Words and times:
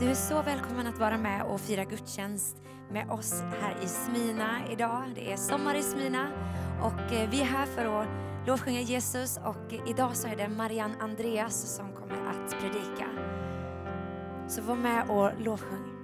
Du 0.00 0.10
är 0.10 0.14
så 0.14 0.42
välkommen 0.42 0.86
att 0.86 0.98
vara 0.98 1.18
med 1.18 1.42
och 1.42 1.60
fira 1.60 1.84
gudstjänst 1.84 2.56
med 2.90 3.10
oss 3.10 3.42
här 3.60 3.76
i 3.82 3.86
Smina 3.86 4.60
idag. 4.72 5.02
Det 5.14 5.32
är 5.32 5.36
sommar 5.36 5.74
i 5.74 5.82
Smina 5.82 6.28
och 6.82 7.12
eh, 7.12 7.30
vi 7.30 7.40
är 7.40 7.44
här 7.44 7.66
för 7.66 8.00
att 8.00 8.08
lovsjunga 8.46 8.80
Jesus 8.80 9.38
och 9.44 9.88
idag 9.88 10.16
så 10.16 10.28
är 10.28 10.36
det 10.36 10.48
Marianne 10.48 10.94
Andreas 11.00 11.76
som 11.76 11.92
kommer 11.92 12.26
att 12.26 12.60
predika. 12.60 13.06
Så 14.48 14.62
var 14.62 14.76
med 14.76 15.10
och 15.10 15.30
lovsjung. 15.40 15.97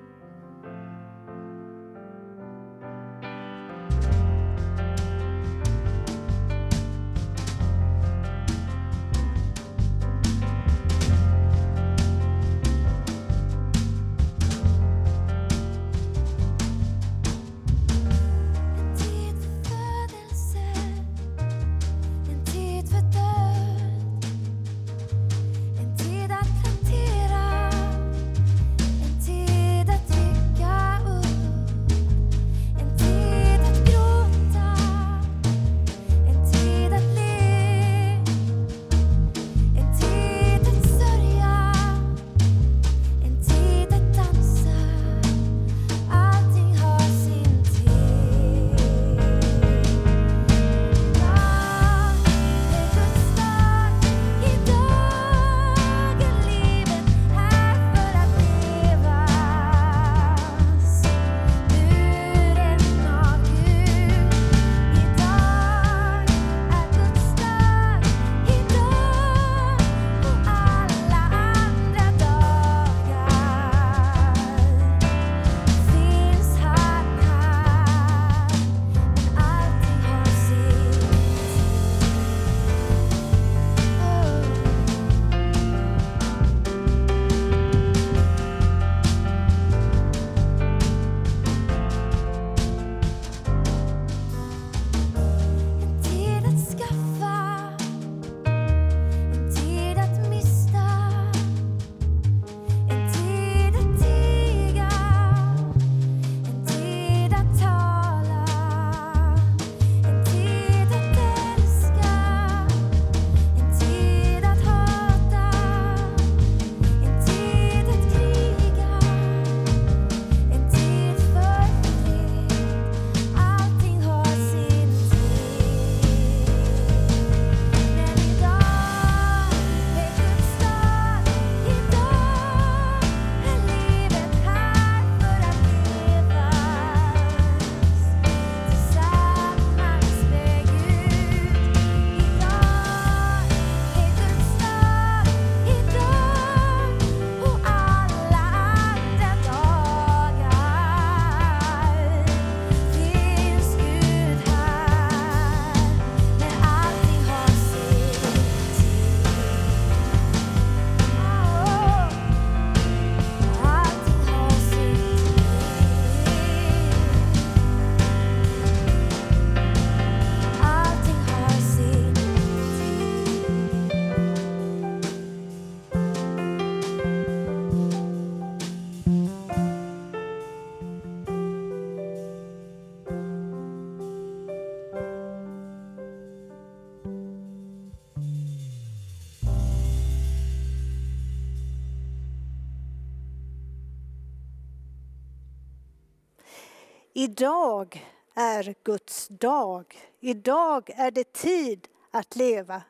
Idag 197.25 198.07
är 198.35 198.75
Guds 198.85 199.29
dag. 199.29 199.99
Idag 200.21 200.91
är 200.97 201.11
det 201.11 201.33
tid 201.33 201.89
att 202.11 202.37
leva. 202.37 202.83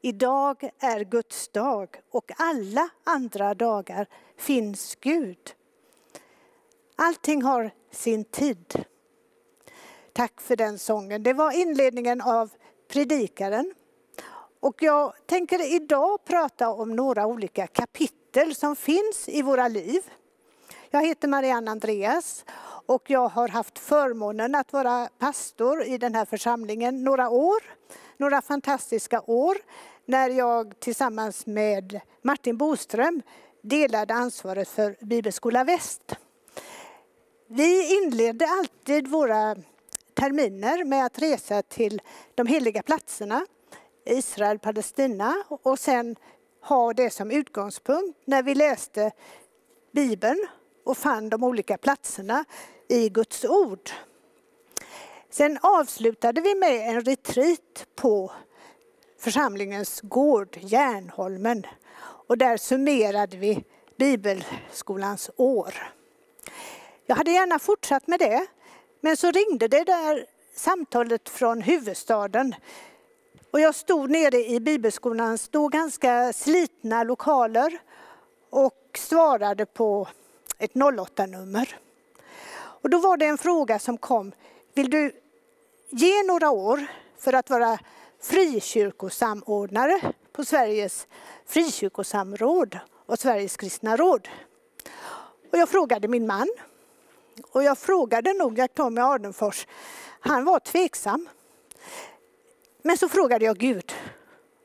Idag 0.00 0.70
är 0.78 1.00
Guds 1.04 1.48
dag 1.48 2.00
och 2.10 2.30
alla 2.36 2.88
andra 3.04 3.54
dagar 3.54 4.06
finns 4.36 4.96
Gud. 5.00 5.54
Allting 6.96 7.42
har 7.42 7.70
sin 7.90 8.24
tid. 8.24 8.84
Tack 10.12 10.40
för 10.40 10.56
den 10.56 10.78
sången. 10.78 11.22
Det 11.22 11.32
var 11.32 11.52
inledningen 11.52 12.20
av 12.20 12.50
Predikaren. 12.88 13.74
Och 14.60 14.82
jag 14.82 15.14
tänker 15.26 15.74
idag 15.74 16.24
prata 16.24 16.68
om 16.68 16.96
några 16.96 17.26
olika 17.26 17.66
kapitel 17.66 18.54
som 18.54 18.76
finns 18.76 19.28
i 19.28 19.42
våra 19.42 19.68
liv. 19.68 20.02
Jag 20.90 21.06
heter 21.06 21.28
Marianne 21.28 21.70
Andreas 21.70 22.44
och 22.90 23.10
jag 23.10 23.28
har 23.28 23.48
haft 23.48 23.78
förmånen 23.78 24.54
att 24.54 24.72
vara 24.72 25.08
pastor 25.18 25.84
i 25.84 25.98
den 25.98 26.14
här 26.14 26.24
församlingen 26.24 27.04
några 27.04 27.28
år. 27.28 27.62
Några 28.16 28.42
fantastiska 28.42 29.20
år 29.20 29.56
när 30.06 30.30
jag 30.30 30.80
tillsammans 30.80 31.46
med 31.46 32.00
Martin 32.22 32.56
Boström 32.56 33.22
delade 33.62 34.14
ansvaret 34.14 34.68
för 34.68 34.96
Bibelskola 35.00 35.64
Väst. 35.64 36.16
Vi 37.46 37.96
inledde 37.96 38.46
alltid 38.46 39.08
våra 39.08 39.56
terminer 40.14 40.84
med 40.84 41.06
att 41.06 41.18
resa 41.18 41.62
till 41.62 42.02
de 42.34 42.46
heliga 42.46 42.82
platserna, 42.82 43.46
Israel, 44.06 44.58
Palestina 44.58 45.44
och 45.48 45.78
sen 45.78 46.16
ha 46.60 46.92
det 46.92 47.10
som 47.10 47.30
utgångspunkt 47.30 48.18
när 48.24 48.42
vi 48.42 48.54
läste 48.54 49.10
Bibeln 49.92 50.46
och 50.90 50.98
fann 50.98 51.28
de 51.28 51.44
olika 51.44 51.78
platserna 51.78 52.44
i 52.88 53.08
Guds 53.08 53.44
ord. 53.44 53.90
Sen 55.30 55.58
avslutade 55.62 56.40
vi 56.40 56.54
med 56.54 56.88
en 56.88 57.00
retreat 57.00 57.86
på 57.94 58.32
församlingens 59.18 60.00
gård, 60.00 60.58
Järnholmen. 60.60 61.66
Och 62.00 62.38
där 62.38 62.56
summerade 62.56 63.36
vi 63.36 63.64
Bibelskolans 63.96 65.30
år. 65.36 65.74
Jag 67.06 67.16
hade 67.16 67.30
gärna 67.30 67.58
fortsatt 67.58 68.06
med 68.06 68.18
det, 68.18 68.46
men 69.00 69.16
så 69.16 69.30
ringde 69.30 69.68
det 69.68 69.84
där 69.84 70.26
samtalet 70.54 71.28
från 71.28 71.62
huvudstaden. 71.62 72.54
Och 73.50 73.60
jag 73.60 73.74
stod 73.74 74.10
nere 74.10 74.46
i 74.46 74.60
Bibelskolans 74.60 75.48
då 75.48 75.68
ganska 75.68 76.32
slitna 76.32 77.04
lokaler 77.04 77.78
och 78.50 78.98
svarade 78.98 79.66
på 79.66 80.08
ett 80.60 80.74
08-nummer. 80.74 81.78
Och 82.54 82.90
då 82.90 82.98
var 82.98 83.16
det 83.16 83.26
en 83.26 83.38
fråga 83.38 83.78
som 83.78 83.98
kom. 83.98 84.32
Vill 84.74 84.90
du 84.90 85.12
ge 85.90 86.22
några 86.22 86.50
år 86.50 86.86
för 87.18 87.32
att 87.32 87.50
vara 87.50 87.78
frikyrkosamordnare 88.20 90.12
på 90.32 90.44
Sveriges 90.44 91.06
frikyrkosamråd 91.46 92.78
och 93.06 93.18
Sveriges 93.18 93.56
kristna 93.56 93.96
råd? 93.96 94.28
Och 95.52 95.58
jag 95.58 95.68
frågade 95.68 96.08
min 96.08 96.26
man. 96.26 96.48
Och 97.50 97.62
jag 97.62 97.78
frågade 97.78 98.32
nog 98.32 98.58
jak 98.58 98.74
Tommy 98.74 99.00
Adenfors. 99.00 99.66
Han 100.20 100.44
var 100.44 100.60
tveksam. 100.60 101.28
Men 102.82 102.98
så 102.98 103.08
frågade 103.08 103.44
jag 103.44 103.58
Gud. 103.58 103.92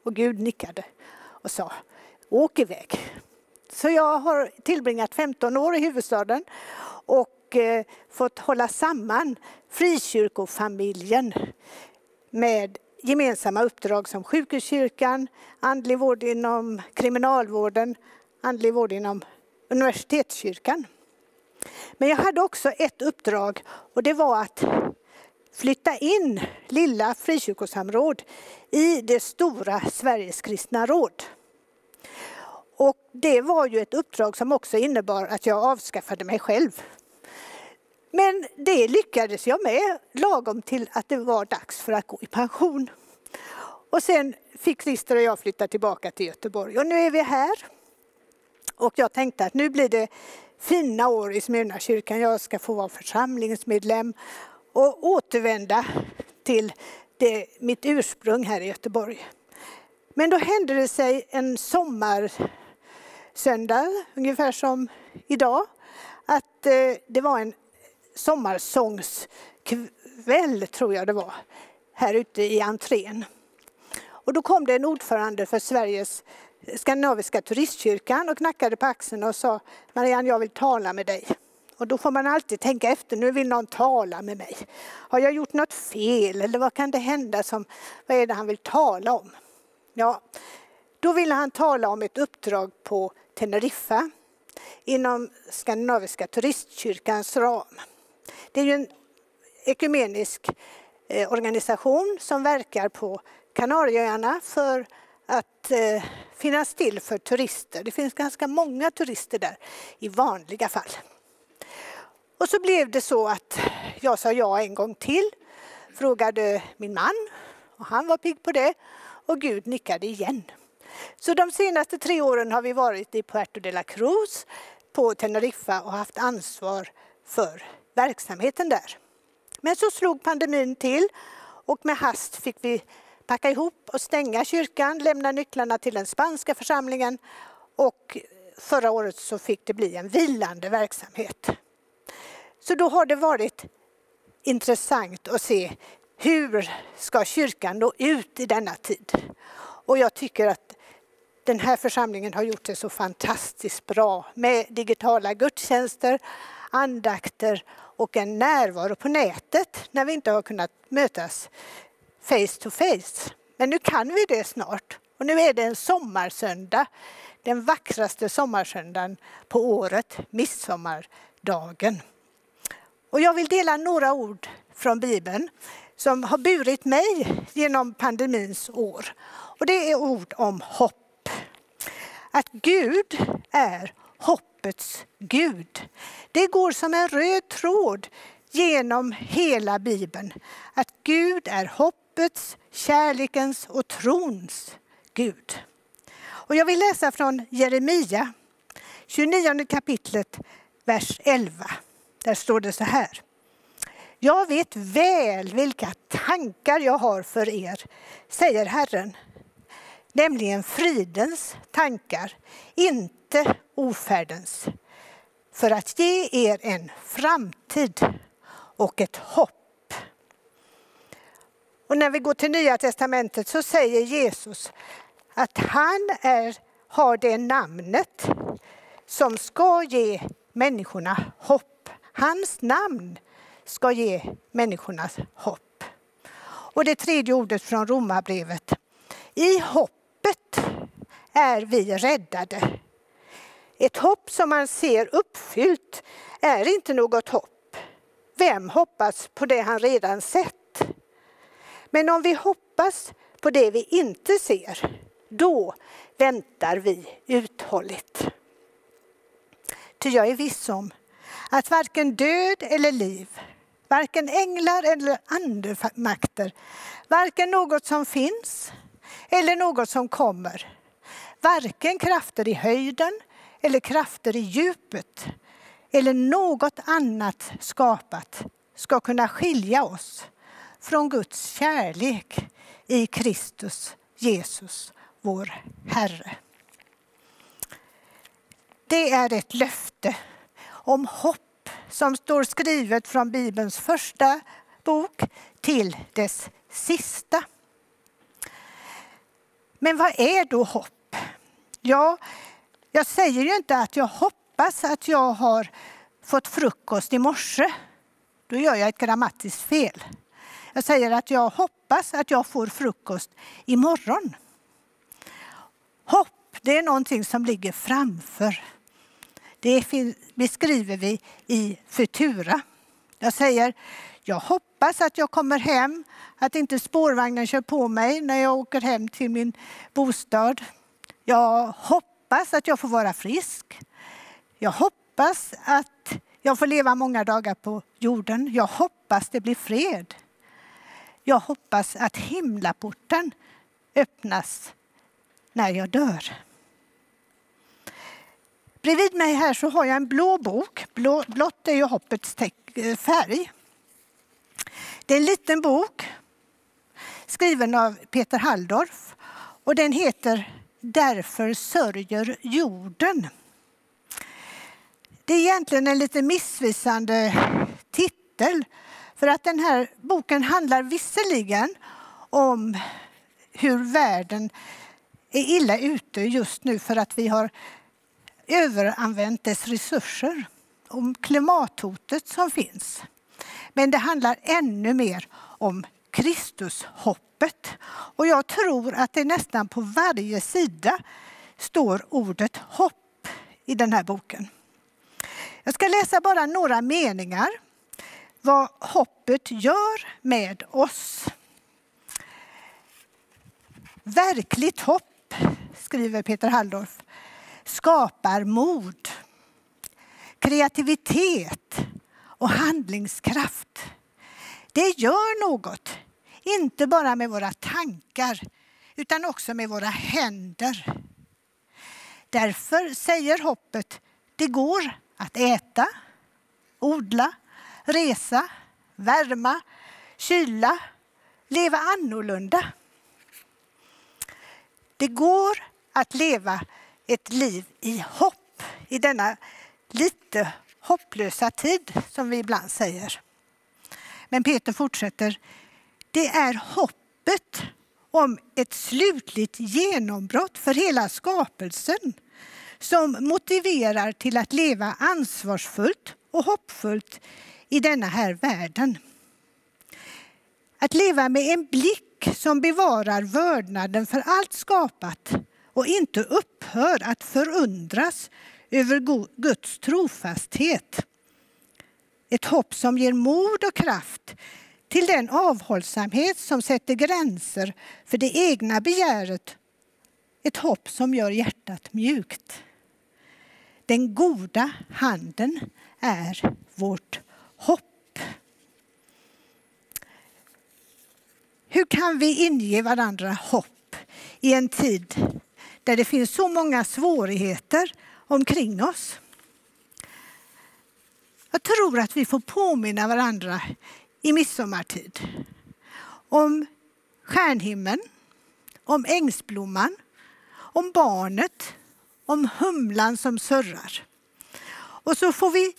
Och 0.03 0.13
Gud 0.15 0.39
nickade 0.39 0.85
och 1.17 1.51
sa, 1.51 1.71
åk 2.29 2.59
iväg. 2.59 2.99
Så 3.75 3.89
jag 3.89 4.19
har 4.19 4.51
tillbringat 4.63 5.15
15 5.15 5.57
år 5.57 5.75
i 5.75 5.79
huvudstaden 5.79 6.43
och 7.05 7.55
eh, 7.55 7.85
fått 8.11 8.39
hålla 8.39 8.67
samman 8.67 9.35
frikyrkofamiljen 9.69 11.33
med 12.29 12.77
gemensamma 13.03 13.63
uppdrag 13.63 14.09
som 14.09 14.23
sjukhuskyrkan, 14.23 15.27
andlig 15.59 15.99
vård 15.99 16.23
inom 16.23 16.81
kriminalvården, 16.93 17.95
andlig 18.41 18.73
vård 18.73 18.91
inom 18.91 19.21
universitetskyrkan. 19.69 20.87
Men 21.97 22.09
jag 22.09 22.17
hade 22.17 22.41
också 22.41 22.69
ett 22.69 23.01
uppdrag 23.01 23.63
och 23.93 24.03
det 24.03 24.13
var 24.13 24.41
att 24.41 24.63
flytta 25.53 25.97
in 25.97 26.41
lilla 26.67 27.15
frikyrkosamråd 27.15 28.23
i 28.71 29.01
det 29.01 29.19
stora 29.19 29.79
Sveriges 29.79 30.41
kristna 30.41 30.85
råd. 30.85 31.23
Och 32.77 32.97
det 33.11 33.41
var 33.41 33.67
ju 33.67 33.79
ett 33.79 33.93
uppdrag 33.93 34.37
som 34.37 34.51
också 34.51 34.77
innebar 34.77 35.25
att 35.25 35.45
jag 35.45 35.63
avskaffade 35.63 36.25
mig 36.25 36.39
själv. 36.39 36.81
Men 38.11 38.45
det 38.57 38.87
lyckades 38.87 39.47
jag 39.47 39.63
med 39.63 39.99
lagom 40.11 40.61
till 40.61 40.89
att 40.91 41.09
det 41.09 41.17
var 41.17 41.45
dags 41.45 41.81
för 41.81 41.93
att 41.93 42.07
gå 42.07 42.17
i 42.21 42.27
pension. 42.27 42.89
Och 43.89 44.03
sen 44.03 44.33
fick 44.57 44.81
Christer 44.81 45.15
och 45.15 45.21
jag 45.21 45.39
flytta 45.39 45.67
tillbaka 45.67 46.11
till 46.11 46.25
Göteborg 46.25 46.77
och 46.77 46.85
nu 46.85 46.95
är 46.95 47.11
vi 47.11 47.21
här. 47.21 47.65
Och 48.75 48.93
jag 48.95 49.13
tänkte 49.13 49.45
att 49.45 49.53
nu 49.53 49.69
blir 49.69 49.89
det 49.89 50.07
fina 50.59 51.07
år 51.07 51.33
i 51.33 51.41
Smyrnakyrkan. 51.41 52.19
Jag 52.19 52.41
ska 52.41 52.59
få 52.59 52.73
vara 52.73 52.89
församlingsmedlem 52.89 54.13
och 54.73 55.03
återvända 55.03 55.85
till 56.43 56.73
det, 57.17 57.45
mitt 57.59 57.85
ursprung 57.85 58.43
här 58.43 58.61
i 58.61 58.65
Göteborg. 58.65 59.25
Men 60.13 60.29
då 60.29 60.37
hände 60.37 60.73
det 60.73 60.87
sig 60.87 61.25
en 61.29 61.57
sommar 61.57 62.31
söndag, 63.37 63.87
ungefär 64.15 64.51
som 64.51 64.87
idag, 65.27 65.65
att 66.25 66.65
eh, 66.65 66.71
det 67.07 67.21
var 67.21 67.39
en 67.39 67.53
sommarsångskväll, 68.15 70.67
tror 70.71 70.93
jag 70.93 71.07
det 71.07 71.13
var, 71.13 71.33
här 71.93 72.13
ute 72.13 72.43
i 72.43 72.61
entrén. 72.61 73.25
Och 74.07 74.33
då 74.33 74.41
kom 74.41 74.65
det 74.65 74.75
en 74.75 74.85
ordförande 74.85 75.45
för 75.45 75.59
Sveriges 75.59 76.23
Skandinaviska 76.75 77.41
turistkyrkan 77.41 78.29
och 78.29 78.37
knackade 78.37 78.75
på 78.75 78.85
axeln 78.85 79.23
och 79.23 79.35
sa 79.35 79.59
Marianne, 79.93 80.27
jag 80.27 80.39
vill 80.39 80.49
tala 80.49 80.93
med 80.93 81.05
dig. 81.05 81.27
Och 81.77 81.87
då 81.87 81.97
får 81.97 82.11
man 82.11 82.27
alltid 82.27 82.59
tänka 82.59 82.89
efter, 82.89 83.17
nu 83.17 83.31
vill 83.31 83.47
någon 83.47 83.65
tala 83.65 84.21
med 84.21 84.37
mig. 84.37 84.57
Har 84.85 85.19
jag 85.19 85.31
gjort 85.31 85.53
något 85.53 85.73
fel 85.73 86.41
eller 86.41 86.59
vad 86.59 86.73
kan 86.73 86.91
det 86.91 86.97
hända 86.97 87.43
som, 87.43 87.65
vad 88.07 88.17
är 88.17 88.27
det 88.27 88.33
han 88.33 88.47
vill 88.47 88.57
tala 88.57 89.13
om? 89.13 89.31
Ja, 89.93 90.21
då 90.99 91.13
ville 91.13 91.33
han 91.33 91.51
tala 91.51 91.89
om 91.89 92.01
ett 92.01 92.17
uppdrag 92.17 92.71
på 92.83 93.11
Teneriffa 93.35 94.09
inom 94.85 95.29
Skandinaviska 95.49 96.27
turistkyrkans 96.27 97.37
ram. 97.37 97.79
Det 98.51 98.61
är 98.61 98.65
ju 98.65 98.71
en 98.71 98.87
ekumenisk 99.65 100.49
eh, 101.09 101.31
organisation 101.31 102.17
som 102.21 102.43
verkar 102.43 102.89
på 102.89 103.21
Kanarieöarna 103.53 104.39
för 104.43 104.85
att 105.25 105.71
eh, 105.71 106.03
finnas 106.35 106.73
till 106.73 106.99
för 106.99 107.17
turister. 107.17 107.83
Det 107.83 107.91
finns 107.91 108.13
ganska 108.13 108.47
många 108.47 108.91
turister 108.91 109.39
där 109.39 109.57
i 109.99 110.09
vanliga 110.09 110.69
fall. 110.69 110.89
Och 112.37 112.49
så 112.49 112.59
blev 112.59 112.91
det 112.91 113.01
så 113.01 113.27
att 113.27 113.59
jag 114.01 114.19
sa 114.19 114.31
ja 114.31 114.61
en 114.61 114.73
gång 114.73 114.95
till, 114.95 115.29
frågade 115.95 116.63
min 116.77 116.93
man 116.93 117.27
och 117.77 117.85
han 117.85 118.07
var 118.07 118.17
pigg 118.17 118.43
på 118.43 118.51
det 118.51 118.73
och 119.25 119.41
Gud 119.41 119.67
nickade 119.67 120.07
igen. 120.07 120.43
Så 121.19 121.33
de 121.33 121.51
senaste 121.51 121.97
tre 121.97 122.21
åren 122.21 122.51
har 122.51 122.61
vi 122.61 122.73
varit 122.73 123.15
i 123.15 123.23
Puerto 123.23 123.59
de 123.59 123.71
la 123.71 123.83
Cruz 123.83 124.45
på 124.93 125.15
Teneriffa 125.15 125.81
och 125.81 125.91
haft 125.91 126.17
ansvar 126.17 126.89
för 127.25 127.63
verksamheten 127.95 128.69
där. 128.69 128.97
Men 129.61 129.75
så 129.75 129.91
slog 129.91 130.23
pandemin 130.23 130.75
till 130.75 131.07
och 131.65 131.79
med 131.83 131.97
hast 131.97 132.35
fick 132.35 132.57
vi 132.61 132.83
packa 133.27 133.51
ihop 133.51 133.89
och 133.93 134.01
stänga 134.01 134.45
kyrkan, 134.45 134.97
lämna 134.97 135.31
nycklarna 135.31 135.77
till 135.77 135.93
den 135.93 136.05
spanska 136.05 136.55
församlingen 136.55 137.17
och 137.75 138.17
förra 138.57 138.91
året 138.91 139.17
så 139.17 139.39
fick 139.39 139.65
det 139.65 139.73
bli 139.73 139.95
en 139.95 140.09
vilande 140.09 140.69
verksamhet. 140.69 141.49
Så 142.59 142.75
då 142.75 142.89
har 142.89 143.05
det 143.05 143.15
varit 143.15 143.65
intressant 144.43 145.27
att 145.27 145.41
se 145.41 145.71
hur 146.17 146.69
ska 146.97 147.25
kyrkan 147.25 147.79
nå 147.79 147.93
ut 147.97 148.39
i 148.39 148.45
denna 148.45 148.75
tid? 148.75 149.33
Och 149.85 149.97
jag 149.97 150.13
tycker 150.13 150.47
att 150.47 150.73
den 151.45 151.59
här 151.59 151.77
församlingen 151.77 152.33
har 152.33 152.43
gjort 152.43 152.63
det 152.63 152.75
så 152.75 152.89
fantastiskt 152.89 153.85
bra 153.85 154.25
med 154.33 154.65
digitala 154.69 155.33
gudstjänster, 155.33 156.19
andakter 156.69 157.63
och 157.97 158.17
en 158.17 158.39
närvaro 158.39 158.95
på 158.95 159.07
nätet 159.07 159.89
när 159.91 160.05
vi 160.05 160.13
inte 160.13 160.31
har 160.31 160.41
kunnat 160.41 160.71
mötas 160.89 161.49
face 162.21 162.59
to 162.59 162.69
face. 162.69 163.31
Men 163.57 163.69
nu 163.69 163.79
kan 163.79 164.07
vi 164.07 164.25
det 164.27 164.43
snart. 164.43 164.99
Och 165.19 165.25
nu 165.25 165.33
är 165.33 165.53
det 165.53 165.63
en 165.63 165.75
sommarsöndag, 165.75 166.85
den 167.43 167.65
vackraste 167.65 168.29
sommarsöndagen 168.29 169.17
på 169.47 169.59
året, 169.59 170.17
midsommardagen. 170.29 172.01
Och 173.09 173.21
jag 173.21 173.33
vill 173.33 173.47
dela 173.47 173.77
några 173.77 174.13
ord 174.13 174.47
från 174.73 174.99
Bibeln 174.99 175.49
som 175.95 176.23
har 176.23 176.37
burit 176.37 176.85
mig 176.85 177.33
genom 177.53 177.93
pandemins 177.93 178.69
år. 178.69 179.13
Och 179.59 179.65
det 179.65 179.91
är 179.91 179.95
ord 179.95 180.33
om 180.37 180.61
hopp. 180.61 181.04
Att 182.35 182.51
Gud 182.51 183.39
är 183.51 183.93
hoppets 184.17 185.05
Gud. 185.19 185.89
Det 186.31 186.47
går 186.47 186.71
som 186.71 186.93
en 186.93 187.07
röd 187.07 187.49
tråd 187.49 188.07
genom 188.51 189.11
hela 189.11 189.79
Bibeln. 189.79 190.33
Att 190.73 190.93
Gud 191.03 191.47
är 191.47 191.65
hoppets, 191.65 192.57
kärlekens 192.71 193.65
och 193.69 193.87
trons 193.87 194.77
Gud. 195.13 195.59
Och 196.25 196.55
jag 196.55 196.65
vill 196.65 196.79
läsa 196.79 197.11
från 197.11 197.45
Jeremia, 197.49 198.33
29 199.07 199.65
kapitlet, 199.69 200.39
vers 200.85 201.21
11. 201.23 201.71
Där 202.23 202.33
står 202.35 202.59
det 202.59 202.71
så 202.71 202.83
här. 202.83 203.21
Jag 204.19 204.47
vet 204.47 204.75
väl 204.75 205.53
vilka 205.53 205.93
tankar 206.07 206.79
jag 206.79 206.97
har 206.97 207.23
för 207.23 207.49
er, 207.49 207.85
säger 208.29 208.65
Herren. 208.65 209.17
Nämligen 210.17 210.63
fridens 210.63 211.55
tankar, 211.71 212.33
inte 212.75 213.55
ofärdens. 213.75 214.65
För 215.53 215.71
att 215.71 215.99
ge 215.99 216.29
er 216.31 216.59
en 216.61 216.91
framtid 217.03 218.05
och 218.77 219.01
ett 219.01 219.15
hopp. 219.15 219.93
Och 221.89 221.97
när 221.97 222.09
vi 222.09 222.19
går 222.19 222.33
till 222.33 222.51
Nya 222.51 222.77
Testamentet 222.77 223.47
så 223.47 223.63
säger 223.63 224.01
Jesus 224.01 224.71
att 225.33 225.57
han 225.57 226.09
är, 226.21 226.57
har 226.87 227.17
det 227.17 227.37
namnet 227.37 228.29
som 229.05 229.37
ska 229.37 229.83
ge 229.83 230.21
människorna 230.53 231.33
hopp. 231.37 231.89
Hans 232.13 232.61
namn 232.61 233.17
ska 233.65 233.91
ge 233.91 234.21
människorna 234.51 235.09
hopp. 235.33 235.83
Och 236.47 236.85
det 236.85 236.95
tredje 236.95 237.33
ordet 237.33 237.61
från 237.61 237.87
Romarbrevet. 237.87 238.73
I 239.33 239.59
hoppet 240.25 240.59
är 241.33 241.61
vi 241.61 241.97
räddade. 241.97 242.79
Ett 243.77 243.97
hopp 243.97 244.29
som 244.29 244.49
man 244.49 244.67
ser 244.67 245.15
uppfyllt 245.15 246.03
är 246.41 246.75
inte 246.75 246.93
något 246.93 247.29
hopp. 247.29 247.77
Vem 248.37 248.69
hoppas 248.69 249.29
på 249.33 249.45
det 249.45 249.61
han 249.61 249.79
redan 249.79 250.21
sett? 250.21 250.81
Men 251.89 252.09
om 252.09 252.21
vi 252.21 252.33
hoppas 252.33 253.13
på 253.41 253.49
det 253.49 253.71
vi 253.71 253.83
inte 253.83 254.39
ser, 254.39 255.01
då 255.29 255.73
väntar 256.17 256.77
vi 256.77 257.07
uthålligt. 257.27 258.27
Ty 259.97 260.09
jag 260.09 260.27
är 260.27 260.35
viss 260.35 260.69
om 260.69 260.91
att 261.51 261.71
varken 261.71 262.15
död 262.15 262.57
eller 262.59 262.91
liv, 262.91 263.27
varken 263.87 264.29
änglar 264.29 264.83
eller 264.83 265.17
andemakter, 265.25 266.51
varken 267.07 267.51
något 267.51 267.85
som 267.85 268.05
finns 268.05 268.71
eller 269.29 269.55
något 269.55 269.89
som 269.89 270.07
kommer, 270.07 270.77
varken 271.41 271.99
krafter 271.99 272.47
i 272.47 272.53
höjden 272.53 273.19
eller 273.61 273.79
krafter 273.79 274.35
i 274.35 274.39
djupet 274.39 275.25
eller 275.91 276.13
något 276.13 276.79
annat 276.85 277.51
skapat 277.59 278.43
ska 278.75 278.99
kunna 278.99 279.27
skilja 279.27 279.83
oss 279.83 280.25
från 280.79 281.09
Guds 281.09 281.45
kärlek 281.45 282.47
i 282.87 283.07
Kristus 283.07 283.95
Jesus, 284.17 284.93
vår 285.21 285.63
Herre. 285.87 286.35
Det 288.87 289.11
är 289.11 289.33
ett 289.33 289.53
löfte 289.53 290.15
om 290.67 291.07
hopp 291.11 291.69
som 291.89 292.15
står 292.15 292.43
skrivet 292.43 293.07
från 293.07 293.31
Bibelns 293.31 293.77
första 293.77 294.39
bok 294.83 295.21
till 295.61 295.97
dess 296.13 296.49
sista. 296.71 297.43
Men 299.85 299.97
vad 299.97 300.19
är 300.19 300.45
då 300.45 300.63
hopp? 300.63 301.15
Ja, 301.81 302.17
jag 302.91 303.05
säger 303.05 303.43
ju 303.43 303.55
inte 303.55 303.77
att 303.77 303.95
jag 303.95 304.07
hoppas 304.07 304.83
att 304.83 305.07
jag 305.07 305.31
har 305.31 305.71
fått 306.23 306.47
frukost 306.47 307.13
i 307.13 307.19
morse. 307.19 307.73
Då 308.47 308.55
gör 308.55 308.75
jag 308.75 308.89
ett 308.89 308.97
grammatiskt 308.97 309.61
fel. 309.61 310.03
Jag 310.73 310.83
säger 310.83 311.11
att 311.11 311.31
jag 311.31 311.49
hoppas 311.49 312.13
att 312.13 312.31
jag 312.31 312.47
får 312.47 312.67
frukost 312.67 313.31
imorgon. 313.65 314.35
Hopp, 316.05 316.57
det 316.61 316.77
är 316.77 316.83
någonting 316.83 317.25
som 317.25 317.45
ligger 317.45 317.71
framför. 317.71 318.63
Det 319.59 319.85
beskriver 320.35 320.97
vi 320.97 321.19
i 321.47 321.79
Futura. 321.87 322.61
Jag 323.19 323.33
säger, 323.33 323.73
jag 324.27 324.39
hoppas 324.39 325.01
att 325.01 325.17
jag 325.17 325.31
kommer 325.31 325.59
hem, 325.59 326.03
att 326.37 326.55
inte 326.55 326.79
spårvagnen 326.79 327.47
kör 327.47 327.61
på 327.61 327.87
mig 327.87 328.21
när 328.21 328.37
jag 328.37 328.57
åker 328.57 328.81
hem 328.81 329.07
till 329.07 329.31
min 329.31 329.53
bostad. 329.93 330.61
Jag 331.25 331.67
hoppas 331.67 332.53
att 332.53 332.67
jag 332.67 332.79
får 332.79 332.87
vara 332.87 333.13
frisk. 333.13 333.79
Jag 334.59 334.71
hoppas 334.71 335.53
att 335.65 336.13
jag 336.41 336.59
får 336.59 336.67
leva 336.67 336.95
många 336.95 337.23
dagar 337.23 337.55
på 337.55 337.81
jorden. 337.99 338.53
Jag 338.53 338.67
hoppas 338.67 339.29
det 339.29 339.39
blir 339.39 339.55
fred. 339.55 340.15
Jag 341.23 341.39
hoppas 341.39 341.95
att 341.95 342.17
himlaporten 342.17 343.31
öppnas 343.95 344.73
när 345.53 345.69
jag 345.69 345.89
dör. 345.89 346.33
Bredvid 348.81 349.13
mig 349.13 349.33
här 349.33 349.53
så 349.53 349.69
har 349.69 349.85
jag 349.85 349.95
en 349.95 350.07
blå 350.07 350.37
bok. 350.37 350.85
Blå, 350.93 351.23
blått 351.27 351.67
är 351.67 351.73
ju 351.73 351.83
hoppets 351.83 352.35
eh, 352.75 352.95
färg. 352.95 353.51
Det 355.05 355.13
är 355.13 355.17
en 355.17 355.25
liten 355.25 355.61
bok 355.61 356.07
skriven 357.25 357.75
av 357.75 357.93
Peter 357.93 358.37
Halldorf 358.39 359.15
och 359.63 359.75
den 359.75 359.91
heter 359.91 360.51
Därför 360.81 361.53
sörjer 361.53 362.37
jorden. 362.41 363.27
Det 365.25 365.33
är 365.33 365.39
egentligen 365.39 365.87
en 365.87 365.97
lite 365.97 366.21
missvisande 366.21 367.33
titel 367.91 368.65
för 369.15 369.27
att 369.27 369.43
den 369.43 369.59
här 369.59 369.87
boken 370.01 370.43
handlar 370.43 370.83
visserligen 370.83 371.75
om 372.29 372.77
hur 373.51 373.93
världen 373.93 374.49
är 375.31 375.41
illa 375.41 375.77
ute 375.77 376.21
just 376.21 376.63
nu 376.63 376.79
för 376.79 376.95
att 376.95 377.17
vi 377.17 377.27
har 377.27 377.49
överanvänt 378.47 379.43
dess 379.43 379.67
resurser. 379.67 380.45
Om 380.87 381.15
klimathotet 381.15 382.27
som 382.27 382.51
finns. 382.51 383.01
Men 383.77 383.91
det 383.91 383.97
handlar 383.97 384.35
ännu 384.43 384.93
mer 384.93 385.27
om 385.37 385.85
Kristushoppet. 386.11 387.67
Och 387.87 388.27
jag 388.27 388.47
tror 388.47 388.93
att 388.93 389.13
det 389.13 389.23
nästan 389.23 389.67
på 389.67 389.81
varje 389.81 390.41
sida 390.41 390.97
står 391.57 392.05
ordet 392.09 392.57
hopp 392.57 393.27
i 393.65 393.75
den 393.75 393.93
här 393.93 394.03
boken. 394.03 394.47
Jag 395.63 395.73
ska 395.73 395.87
läsa 395.87 396.21
bara 396.21 396.45
några 396.45 396.81
meningar 396.81 397.49
vad 398.41 398.69
hoppet 398.79 399.51
gör 399.51 400.07
med 400.21 400.63
oss. 400.71 401.25
Verkligt 404.03 404.79
hopp, 404.79 405.33
skriver 405.77 406.21
Peter 406.23 406.49
Halldorf, 406.49 406.97
skapar 407.63 408.43
mod, 408.43 409.09
kreativitet 410.39 411.64
och 412.45 412.51
handlingskraft. 412.51 413.79
Det 414.73 414.99
gör 414.99 415.49
något, 415.49 415.97
inte 416.43 416.87
bara 416.87 417.15
med 417.15 417.29
våra 417.29 417.51
tankar 417.51 418.41
utan 418.95 419.25
också 419.25 419.53
med 419.53 419.69
våra 419.69 419.87
händer. 419.87 420.93
Därför 422.29 422.93
säger 422.93 423.43
hoppet, 423.43 424.01
det 424.35 424.47
går 424.47 424.99
att 425.17 425.37
äta, 425.37 425.87
odla, 426.79 427.33
resa, 427.85 428.49
värma, 428.95 429.61
kyla, 430.17 430.79
leva 431.47 431.77
annorlunda. 431.77 432.71
Det 434.97 435.07
går 435.07 435.63
att 435.93 436.13
leva 436.13 436.61
ett 437.07 437.29
liv 437.29 437.65
i 437.81 438.03
hopp 438.09 438.63
i 438.87 438.97
denna 438.97 439.37
lite 439.89 440.53
hopplösa 440.85 441.51
tid 441.51 441.93
som 442.11 442.29
vi 442.29 442.37
ibland 442.37 442.71
säger. 442.71 443.21
Men 444.29 444.43
Peter 444.43 444.73
fortsätter. 444.73 445.39
Det 446.11 446.27
är 446.27 446.53
hoppet 446.75 447.61
om 448.11 448.37
ett 448.55 448.73
slutligt 448.73 449.59
genombrott 449.59 450.57
för 450.57 450.73
hela 450.73 451.09
skapelsen 451.09 452.13
som 452.79 453.17
motiverar 453.19 454.11
till 454.11 454.37
att 454.37 454.53
leva 454.53 454.95
ansvarsfullt 454.99 456.15
och 456.31 456.45
hoppfullt 456.45 457.19
i 457.69 457.79
denna 457.79 458.07
här 458.07 458.33
världen. 458.33 458.97
Att 460.79 460.93
leva 460.93 461.29
med 461.29 461.53
en 461.53 461.65
blick 461.65 462.29
som 462.35 462.61
bevarar 462.61 463.21
vördnaden 463.21 464.05
för 464.05 464.23
allt 464.25 464.53
skapat 464.53 465.33
och 465.73 465.87
inte 465.87 466.23
upphör 466.23 467.03
att 467.03 467.23
förundras 467.23 468.29
över 468.71 468.99
Guds 469.41 469.79
trofasthet. 469.79 471.05
Ett 472.29 472.45
hopp 472.45 472.73
som 472.73 472.97
ger 472.97 473.13
mod 473.13 473.63
och 473.67 473.73
kraft 473.73 474.35
till 474.87 475.05
den 475.05 475.29
avhållsamhet 475.29 476.37
som 476.37 476.61
sätter 476.61 476.93
gränser 476.93 477.73
för 478.05 478.17
det 478.17 478.37
egna 478.37 478.81
begäret. 478.81 479.57
Ett 480.43 480.57
hopp 480.57 480.89
som 480.89 481.13
gör 481.13 481.31
hjärtat 481.31 481.93
mjukt. 481.93 482.63
Den 483.85 484.15
goda 484.15 484.71
handen 484.89 485.59
är 485.99 486.55
vårt 486.75 487.19
hopp. 487.57 488.19
Hur 491.69 491.85
kan 491.85 492.19
vi 492.19 492.45
inge 492.45 492.81
varandra 492.81 493.31
hopp 493.31 493.95
i 494.39 494.53
en 494.53 494.69
tid 494.69 495.15
där 495.83 495.97
det 495.97 496.05
finns 496.05 496.31
så 496.31 496.47
många 496.47 496.83
svårigheter 496.83 497.91
omkring 498.27 498.83
oss? 498.83 499.19
Jag 501.51 501.63
tror 501.63 501.99
att 501.99 502.17
vi 502.17 502.25
får 502.25 502.39
påminna 502.39 503.07
varandra 503.07 503.61
i 504.21 504.33
midsommartid 504.33 505.19
om 506.29 506.65
stjärnhimlen, 507.23 507.99
om 508.83 509.05
ängsblomman, 509.07 509.95
om 510.55 510.91
barnet, 510.91 511.73
om 512.25 512.49
humlan 512.57 513.17
som 513.17 513.39
surrar. 513.39 514.03
Och 514.77 515.17
så 515.17 515.33
får 515.33 515.51
vi 515.51 515.73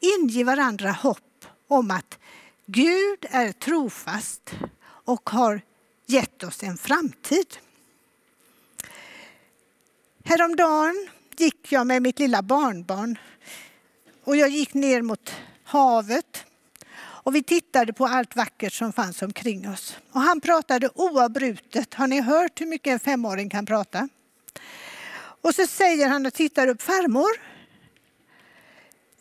inge 0.00 0.44
varandra 0.44 0.90
hopp 0.90 1.44
om 1.68 1.90
att 1.90 2.18
Gud 2.66 3.26
är 3.30 3.52
trofast 3.52 4.54
och 4.82 5.30
har 5.30 5.60
gett 6.06 6.44
oss 6.44 6.62
en 6.62 6.78
framtid. 6.78 7.56
Häromdagen 10.24 11.08
gick 11.40 11.72
jag 11.72 11.86
med 11.86 12.02
mitt 12.02 12.18
lilla 12.18 12.42
barnbarn 12.42 13.18
och 14.24 14.36
jag 14.36 14.48
gick 14.48 14.74
ner 14.74 15.02
mot 15.02 15.32
havet 15.64 16.44
och 17.00 17.34
vi 17.34 17.42
tittade 17.42 17.92
på 17.92 18.06
allt 18.06 18.36
vackert 18.36 18.72
som 18.72 18.92
fanns 18.92 19.22
omkring 19.22 19.68
oss. 19.68 19.96
Och 20.12 20.20
han 20.20 20.40
pratade 20.40 20.90
oavbrutet. 20.94 21.94
Har 21.94 22.06
ni 22.06 22.20
hört 22.20 22.60
hur 22.60 22.66
mycket 22.66 22.92
en 22.92 23.00
femåring 23.00 23.50
kan 23.50 23.66
prata? 23.66 24.08
Och 25.42 25.54
så 25.54 25.66
säger 25.66 26.08
han 26.08 26.26
och 26.26 26.34
tittar 26.34 26.68
upp, 26.68 26.82
farmor, 26.82 27.40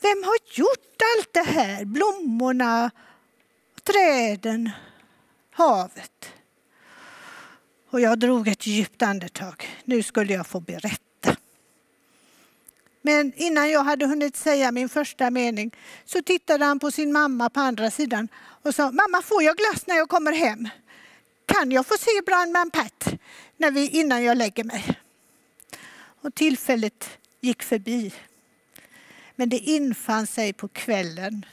vem 0.01 0.24
har 0.24 0.38
gjort 0.53 1.01
allt 1.17 1.33
det 1.33 1.59
här? 1.59 1.86
Blommorna, 1.86 2.91
träden, 3.83 4.71
havet. 5.51 6.31
Och 7.89 8.01
jag 8.01 8.19
drog 8.19 8.47
ett 8.47 8.67
djupt 8.67 9.01
andetag. 9.01 9.79
Nu 9.86 10.03
skulle 10.03 10.33
jag 10.33 10.47
få 10.47 10.59
berätta. 10.59 11.07
Men 13.08 13.34
innan 13.36 13.70
jag 13.70 13.84
hade 13.84 14.06
hunnit 14.06 14.36
säga 14.38 14.72
min 14.72 14.90
första 14.90 15.30
mening 15.30 15.72
så 16.06 16.22
tittade 16.22 16.66
han 16.66 16.80
på 16.80 16.92
sin 16.92 17.12
mamma 17.12 17.50
på 17.50 17.60
andra 17.60 17.92
sidan 17.92 18.28
och 18.62 18.76
sa, 18.76 18.92
mamma 18.92 19.22
får 19.22 19.44
jag 19.44 19.58
glass 19.58 19.88
när 19.88 19.96
jag 19.96 20.10
kommer 20.10 20.32
hem? 20.32 20.70
Kan 21.46 21.72
jag 21.72 21.86
få 21.86 21.98
se 21.98 22.22
Brandman 22.26 22.72
Pat 22.72 23.08
när 23.58 23.72
vi, 23.72 23.90
innan 23.90 24.24
jag 24.24 24.38
lägger 24.38 24.64
mig? 24.64 24.86
Och 26.22 26.36
tillfället 26.36 27.10
gick 27.42 27.64
förbi. 27.64 28.14
Men 29.36 29.50
det 29.50 29.58
infann 29.58 30.28
sig 30.28 30.54
på 30.54 30.68
kvällen. 30.68 31.46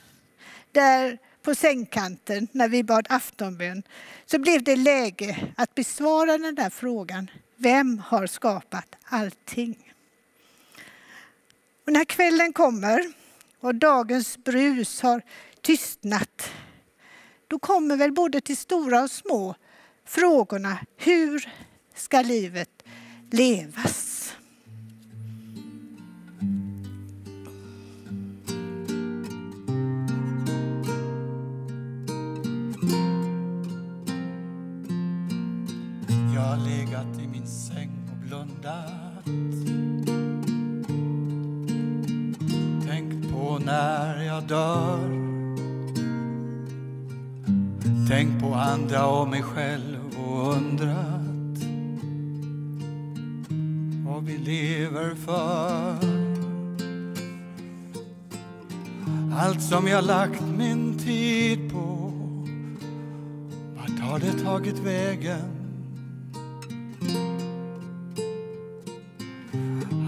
Där 0.73 1.19
på 1.43 1.55
sängkanten 1.55 2.49
när 2.53 2.69
vi 2.69 2.85
bad 2.85 3.07
aftonbön 3.11 3.83
så 4.27 4.39
blev 4.39 4.63
det 4.63 4.77
läge 4.77 5.53
att 5.57 5.75
besvara 5.75 6.39
den 6.39 6.55
där 6.55 6.71
frågan. 6.71 7.31
Vem 7.57 7.99
har 7.99 8.27
skapat 8.27 8.97
allting? 9.05 9.94
Och 11.87 11.93
när 11.93 12.05
kvällen 12.05 12.53
kommer 12.53 13.13
och 13.61 13.75
dagens 13.75 14.39
brus 14.39 15.01
har 15.03 15.23
tystnat 15.61 16.51
då 17.49 17.59
kommer 17.59 17.97
väl 17.97 18.13
både 18.13 18.41
till 18.41 18.57
stora 18.57 19.03
och 19.03 19.11
små 19.11 19.55
frågorna 20.07 20.79
hur 20.97 21.49
ska 21.95 22.23
livet 22.23 22.83
levas? 23.31 24.24
Jag 44.35 44.43
dör 44.43 44.99
Tänkt 48.09 48.43
på 48.43 48.55
andra 48.55 49.07
och 49.07 49.29
mig 49.29 49.43
själv 49.43 49.99
och 50.19 50.53
undrat 50.57 51.59
vad 54.07 54.25
vi 54.25 54.39
lever 54.39 55.15
för 55.15 55.97
Allt 59.39 59.63
som 59.63 59.87
jag 59.87 60.05
lagt 60.05 60.43
min 60.59 60.99
tid 60.99 61.73
på 61.73 62.13
vart 63.77 64.01
har 64.01 64.19
det 64.19 64.45
tagit 64.45 64.79
vägen? 64.79 65.51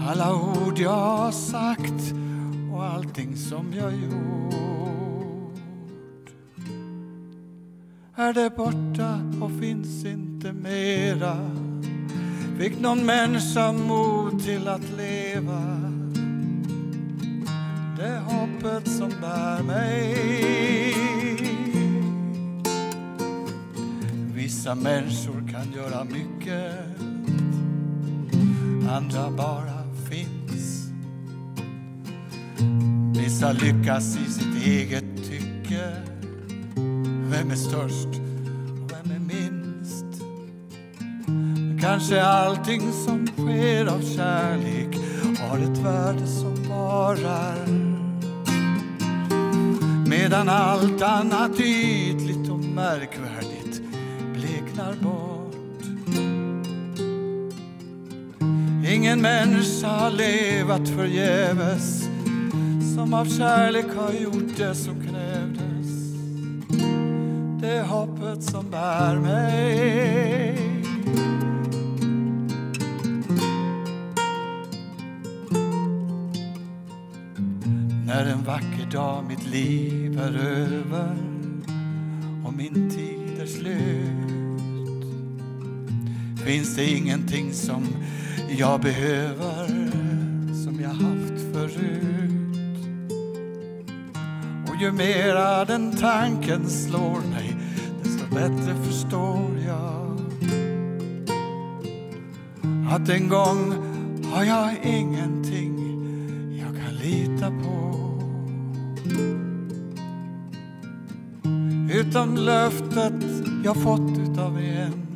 Alla 0.07 0.35
ord 0.35 0.79
jag 0.79 1.33
sagt 1.33 2.13
och 2.77 2.85
allting 2.85 3.35
som 3.35 3.73
jag 3.73 3.93
gjort. 3.93 4.29
Är 8.15 8.33
det 8.33 8.49
borta 8.49 9.19
och 9.41 9.51
finns 9.59 10.05
inte 10.05 10.53
mera? 10.53 11.51
Fick 12.57 12.79
någon 12.79 13.05
människa 13.05 13.71
mod 13.71 14.43
till 14.43 14.67
att 14.67 14.91
leva? 14.97 15.61
Det 17.97 18.07
är 18.07 18.19
hoppet 18.19 18.87
som 18.91 19.09
bär 19.21 19.63
mig. 19.63 20.15
Vissa 24.33 24.75
människor 24.75 25.51
kan 25.51 25.71
göra 25.71 26.03
mycket 26.03 26.87
andra 28.89 29.31
bara 29.31 29.76
Vissa 33.37 33.51
lyckas 33.51 34.17
i 34.17 34.31
sitt 34.31 34.65
eget 34.65 35.17
tycke. 35.29 35.91
Vem 37.29 37.51
är 37.51 37.55
störst 37.55 38.07
och 38.81 38.91
vem 38.91 39.11
är 39.15 39.19
minst? 39.19 40.05
Kanske 41.81 42.23
allting 42.23 42.81
som 43.05 43.27
sker 43.27 43.85
av 43.85 44.01
kärlek 44.15 44.97
har 45.39 45.57
ett 45.57 45.77
värde 45.77 46.27
som 46.27 46.69
varar. 46.69 47.67
Medan 50.07 50.49
allt 50.49 51.01
annat 51.01 51.59
ytligt 51.59 52.49
och 52.49 52.59
märkvärdigt 52.59 53.81
bleknar 54.33 54.93
bort. 55.01 55.83
Ingen 58.93 59.21
människa 59.21 59.87
har 59.87 60.11
levat 60.11 60.89
förgäves 60.89 61.96
som 62.97 63.13
av 63.13 63.25
kärlek 63.25 63.85
har 63.95 64.13
gjort 64.13 64.57
det 64.57 64.75
som 64.75 64.95
krävdes. 65.01 65.87
Det 67.61 67.67
är 67.67 67.83
hoppet 67.83 68.43
som 68.43 68.69
bär 68.69 69.15
mig. 69.15 70.57
När 78.05 78.25
en 78.25 78.43
vacker 78.43 78.91
dag 78.91 79.23
mitt 79.27 79.45
liv 79.45 80.19
är 80.19 80.37
över 80.37 81.17
och 82.45 82.53
min 82.53 82.89
tid 82.89 83.41
är 83.41 83.45
slut 83.45 84.37
finns 86.45 86.75
det 86.75 86.85
ingenting 86.85 87.53
som 87.53 87.87
jag 88.57 88.81
behöver 88.81 89.67
som 90.63 90.79
jag 90.81 90.89
haft 90.89 91.53
förut. 91.53 92.16
Ju 94.87 94.93
mera 94.93 95.65
den 95.65 95.91
tanken 95.91 96.69
slår 96.69 97.21
mig 97.31 97.55
desto 98.03 98.35
bättre 98.35 98.75
förstår 98.83 99.49
jag 99.67 100.17
att 102.91 103.09
en 103.09 103.29
gång 103.29 103.73
har 104.33 104.43
jag 104.43 104.75
ingenting 104.83 105.75
jag 106.59 106.83
kan 106.85 106.95
lita 106.95 107.47
på 107.47 107.93
utom 111.93 112.35
löftet 112.37 113.25
jag 113.63 113.75
fått 113.75 114.17
utav 114.29 114.59
en 114.59 115.07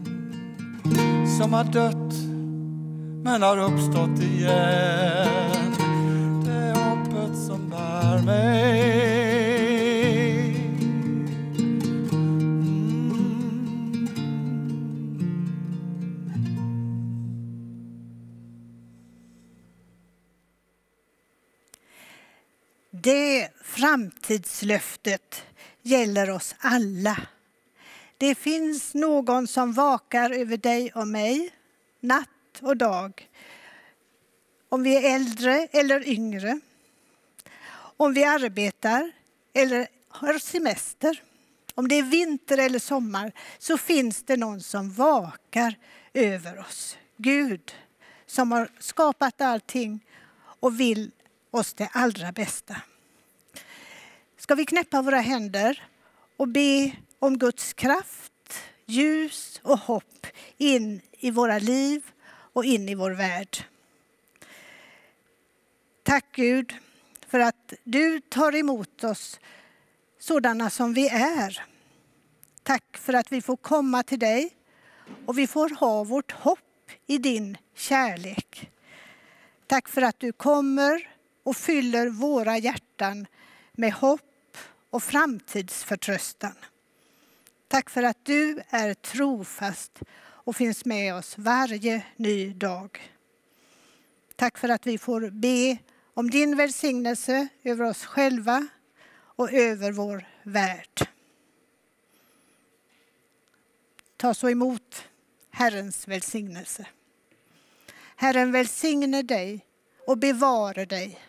som 1.39 1.53
har 1.53 1.63
dött 1.63 2.13
men 3.23 3.41
har 3.41 3.57
uppstått 3.57 4.23
igen. 4.23 5.71
Det 6.45 6.51
är 6.51 6.89
hoppet 6.89 7.37
som 7.37 7.69
bär 7.69 8.25
mig. 8.25 9.00
Framtidslöftet 23.91 25.43
gäller 25.81 26.29
oss 26.29 26.55
alla. 26.59 27.17
Det 28.17 28.35
finns 28.35 28.93
någon 28.93 29.47
som 29.47 29.73
vakar 29.73 30.31
över 30.31 30.57
dig 30.57 30.91
och 30.95 31.07
mig 31.07 31.53
natt 31.99 32.61
och 32.61 32.77
dag. 32.77 33.29
Om 34.69 34.83
vi 34.83 34.95
är 34.95 35.15
äldre 35.15 35.67
eller 35.71 36.07
yngre. 36.07 36.59
Om 37.73 38.13
vi 38.13 38.23
arbetar 38.23 39.11
eller 39.53 39.87
har 40.07 40.39
semester. 40.39 41.23
Om 41.75 41.87
det 41.87 41.95
är 41.95 42.03
vinter 42.03 42.57
eller 42.57 42.79
sommar 42.79 43.31
så 43.59 43.77
finns 43.77 44.23
det 44.23 44.37
någon 44.37 44.61
som 44.61 44.91
vakar 44.91 45.75
över 46.13 46.59
oss. 46.59 46.97
Gud 47.17 47.75
som 48.25 48.51
har 48.51 48.69
skapat 48.79 49.41
allting 49.41 50.05
och 50.59 50.79
vill 50.79 51.11
oss 51.51 51.73
det 51.73 51.89
allra 51.93 52.31
bästa. 52.31 52.75
Ska 54.41 54.55
vi 54.55 54.65
knäppa 54.65 55.01
våra 55.01 55.19
händer 55.19 55.87
och 56.37 56.47
be 56.47 56.91
om 57.19 57.37
Guds 57.37 57.73
kraft, 57.73 58.63
ljus 58.85 59.61
och 59.63 59.79
hopp 59.79 60.27
in 60.57 61.01
i 61.11 61.31
våra 61.31 61.59
liv 61.59 62.11
och 62.53 62.65
in 62.65 62.89
i 62.89 62.95
vår 62.95 63.11
värld. 63.11 63.57
Tack 66.03 66.25
Gud 66.31 66.75
för 67.27 67.39
att 67.39 67.73
du 67.83 68.21
tar 68.21 68.55
emot 68.55 69.03
oss 69.03 69.39
sådana 70.19 70.69
som 70.69 70.93
vi 70.93 71.07
är. 71.09 71.65
Tack 72.63 72.97
för 72.97 73.13
att 73.13 73.31
vi 73.31 73.41
får 73.41 73.57
komma 73.57 74.03
till 74.03 74.19
dig 74.19 74.49
och 75.25 75.37
vi 75.37 75.47
får 75.47 75.69
ha 75.79 76.03
vårt 76.03 76.31
hopp 76.31 76.91
i 77.07 77.17
din 77.17 77.57
kärlek. 77.75 78.71
Tack 79.67 79.87
för 79.87 80.01
att 80.01 80.19
du 80.19 80.31
kommer 80.31 81.09
och 81.43 81.57
fyller 81.57 82.09
våra 82.09 82.57
hjärtan 82.57 83.27
med 83.71 83.93
hopp 83.93 84.21
och 84.91 85.03
framtidsförtröstan. 85.03 86.55
Tack 87.67 87.89
för 87.89 88.03
att 88.03 88.25
du 88.25 88.61
är 88.69 88.93
trofast 88.93 89.99
och 90.19 90.55
finns 90.55 90.85
med 90.85 91.15
oss 91.15 91.37
varje 91.37 92.05
ny 92.15 92.53
dag. 92.53 93.11
Tack 94.35 94.57
för 94.57 94.69
att 94.69 94.87
vi 94.87 94.97
får 94.97 95.29
be 95.29 95.77
om 96.13 96.29
din 96.29 96.57
välsignelse 96.57 97.47
över 97.63 97.85
oss 97.85 98.05
själva 98.05 98.67
och 99.13 99.51
över 99.53 99.91
vår 99.91 100.27
värld. 100.43 101.07
Ta 104.17 104.33
så 104.33 104.49
emot 104.49 105.03
Herrens 105.51 106.07
välsignelse. 106.07 106.85
Herren 108.15 108.51
välsigne 108.51 109.21
dig 109.21 109.65
och 110.07 110.17
bevara 110.17 110.85
dig. 110.85 111.19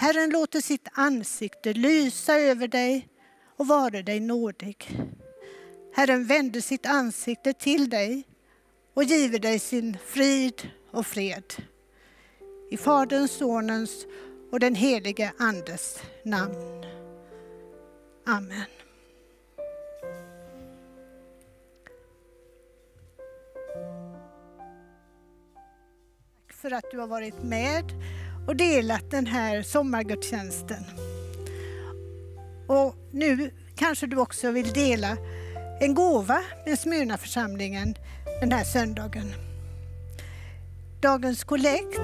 Herren 0.00 0.30
låter 0.30 0.60
sitt 0.60 0.88
ansikte 0.92 1.72
lysa 1.72 2.38
över 2.38 2.68
dig 2.68 3.08
och 3.56 3.66
vare 3.66 4.02
dig 4.02 4.20
nådig. 4.20 4.88
Herren 5.94 6.26
vänder 6.26 6.60
sitt 6.60 6.86
ansikte 6.86 7.52
till 7.52 7.90
dig 7.90 8.22
och 8.94 9.04
giver 9.04 9.38
dig 9.38 9.58
sin 9.58 9.98
frid 10.06 10.70
och 10.90 11.06
fred. 11.06 11.44
I 12.70 12.76
Faderns, 12.76 13.32
Sonens 13.32 14.06
och 14.52 14.60
den 14.60 14.74
helige 14.74 15.32
Andes 15.38 15.98
namn. 16.24 16.84
Amen. 18.26 18.64
Tack 26.46 26.56
för 26.56 26.70
att 26.70 26.90
du 26.90 26.98
har 26.98 27.06
varit 27.06 27.42
med 27.42 27.84
och 28.50 28.56
delat 28.56 29.10
den 29.10 29.26
här 29.26 29.62
sommargudstjänsten. 29.62 30.84
Och 32.66 32.94
nu 33.12 33.50
kanske 33.74 34.06
du 34.06 34.16
också 34.16 34.50
vill 34.50 34.72
dela 34.72 35.16
en 35.80 35.94
gåva 35.94 36.42
med 36.66 36.78
Smyrnaförsamlingen 36.78 37.94
den 38.40 38.52
här 38.52 38.64
söndagen. 38.64 39.34
Dagens 41.00 41.44
kollekt 41.44 42.00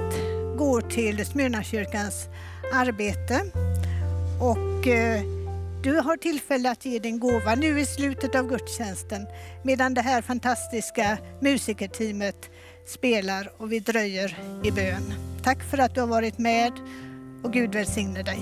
går 0.58 0.80
till 0.80 1.26
Smyrnakyrkans 1.26 2.28
arbete 2.72 3.40
och 4.40 4.88
eh, 4.88 5.22
du 5.82 6.00
har 6.00 6.16
tillfälle 6.16 6.70
att 6.70 6.84
ge 6.84 6.98
din 6.98 7.20
gåva 7.20 7.54
nu 7.54 7.80
i 7.80 7.86
slutet 7.86 8.34
av 8.34 8.48
gudstjänsten 8.48 9.26
medan 9.62 9.94
det 9.94 10.02
här 10.02 10.22
fantastiska 10.22 11.18
musikerteamet 11.40 12.50
spelar 12.86 13.52
och 13.56 13.72
vi 13.72 13.80
dröjer 13.80 14.38
i 14.64 14.70
bön. 14.70 15.35
Tack 15.46 15.62
för 15.62 15.78
att 15.78 15.94
du 15.94 16.00
har 16.00 16.08
varit 16.08 16.38
med 16.38 16.72
och 17.42 17.52
Gud 17.52 17.74
välsigne 17.74 18.22
dig. 18.22 18.38